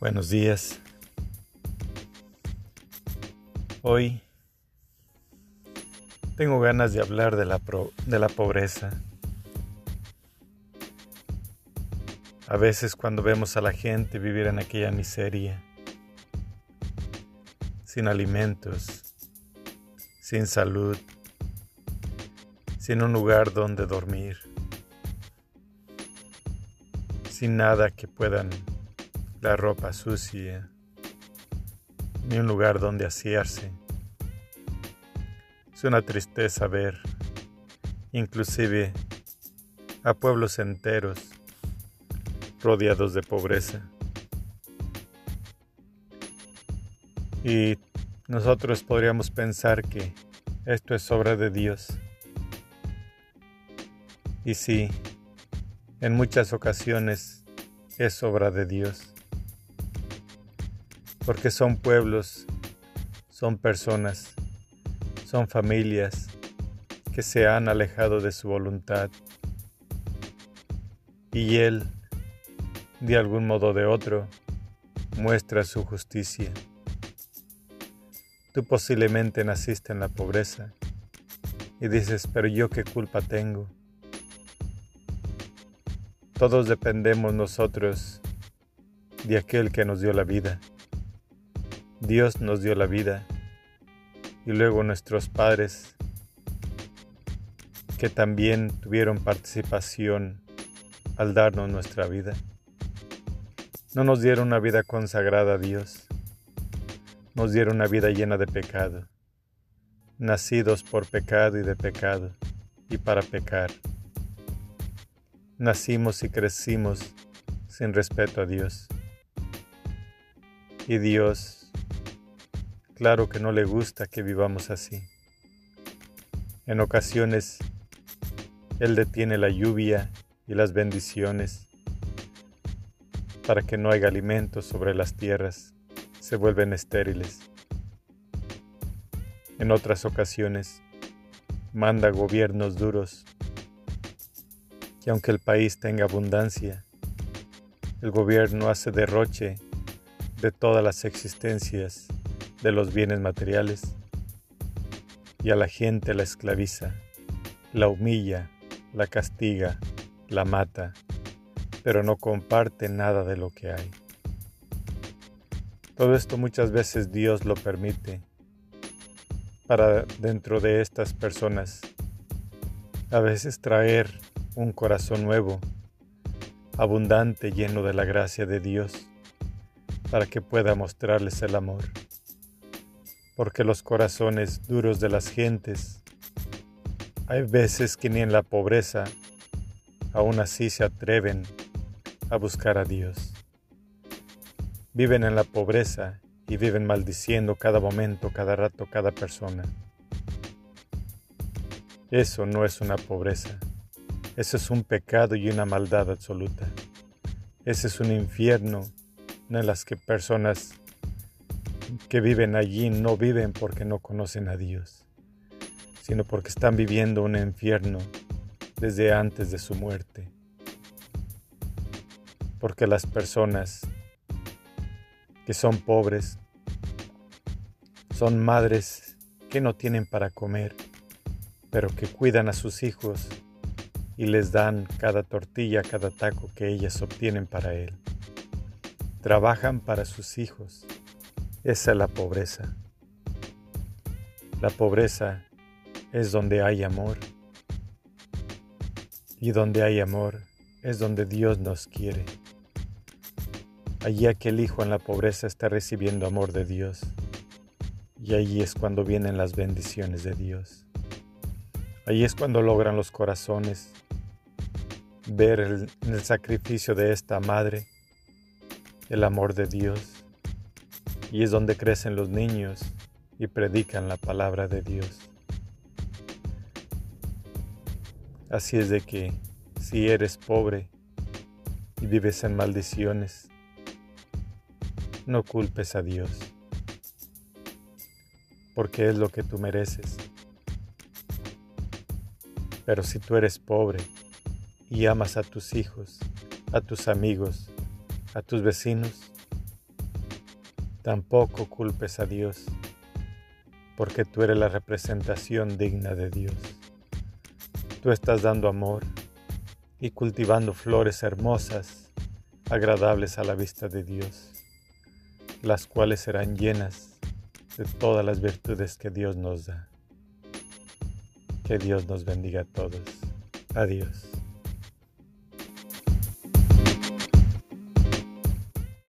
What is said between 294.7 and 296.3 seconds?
y amas a tus hijos,